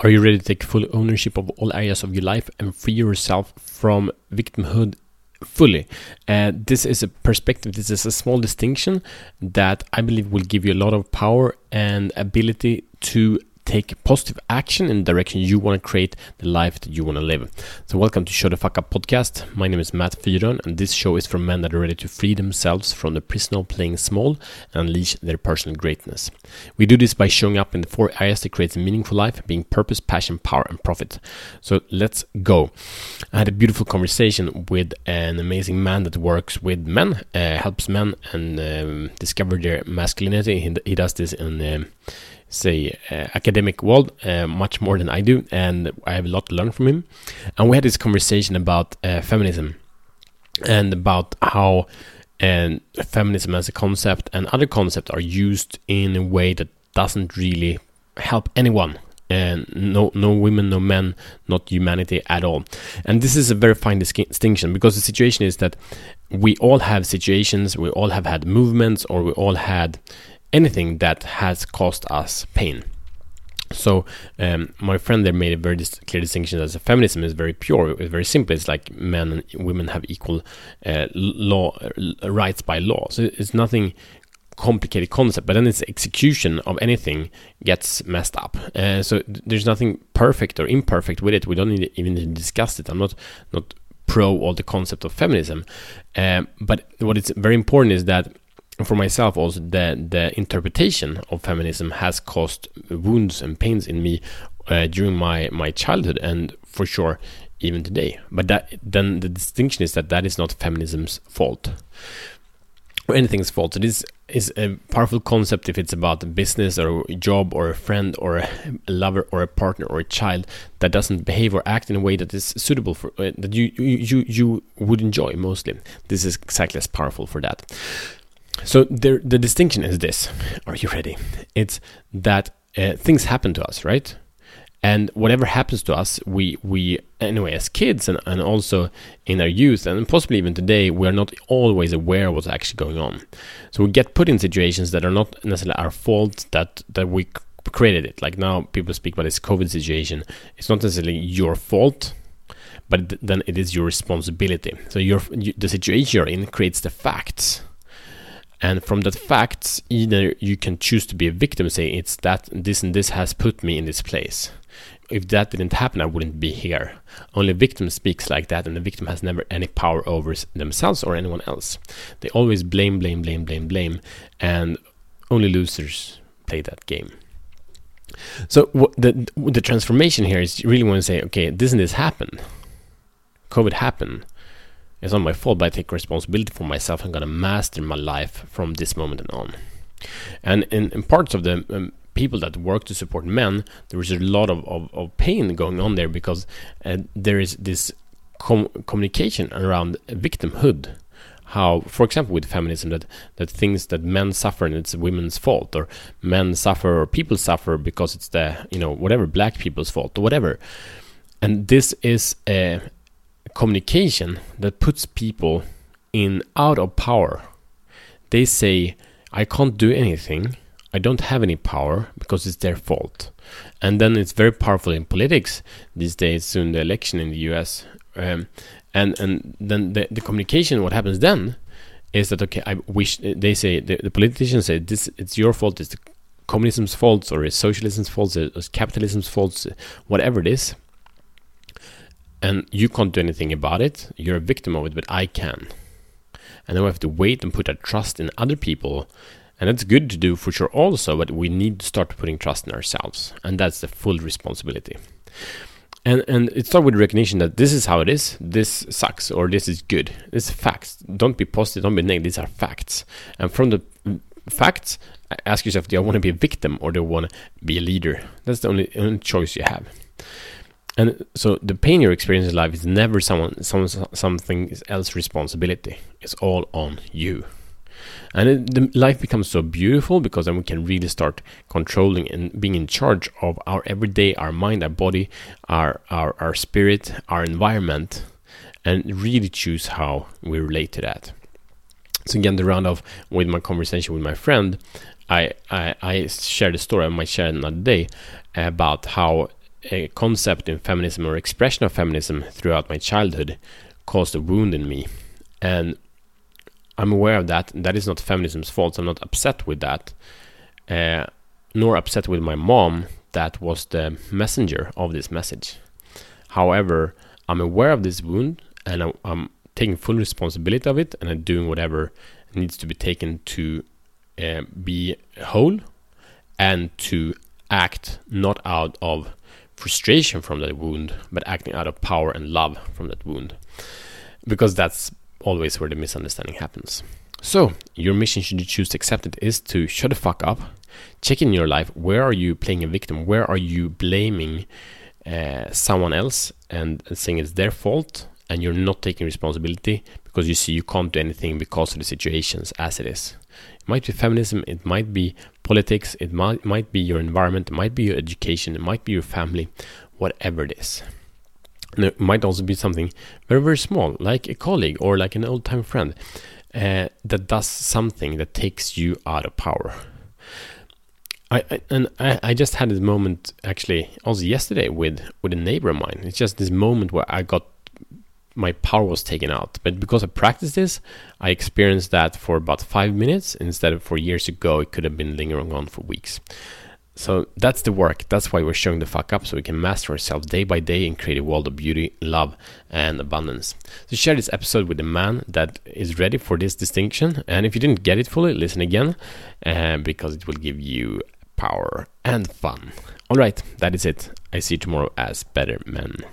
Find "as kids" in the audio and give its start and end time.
137.52-138.08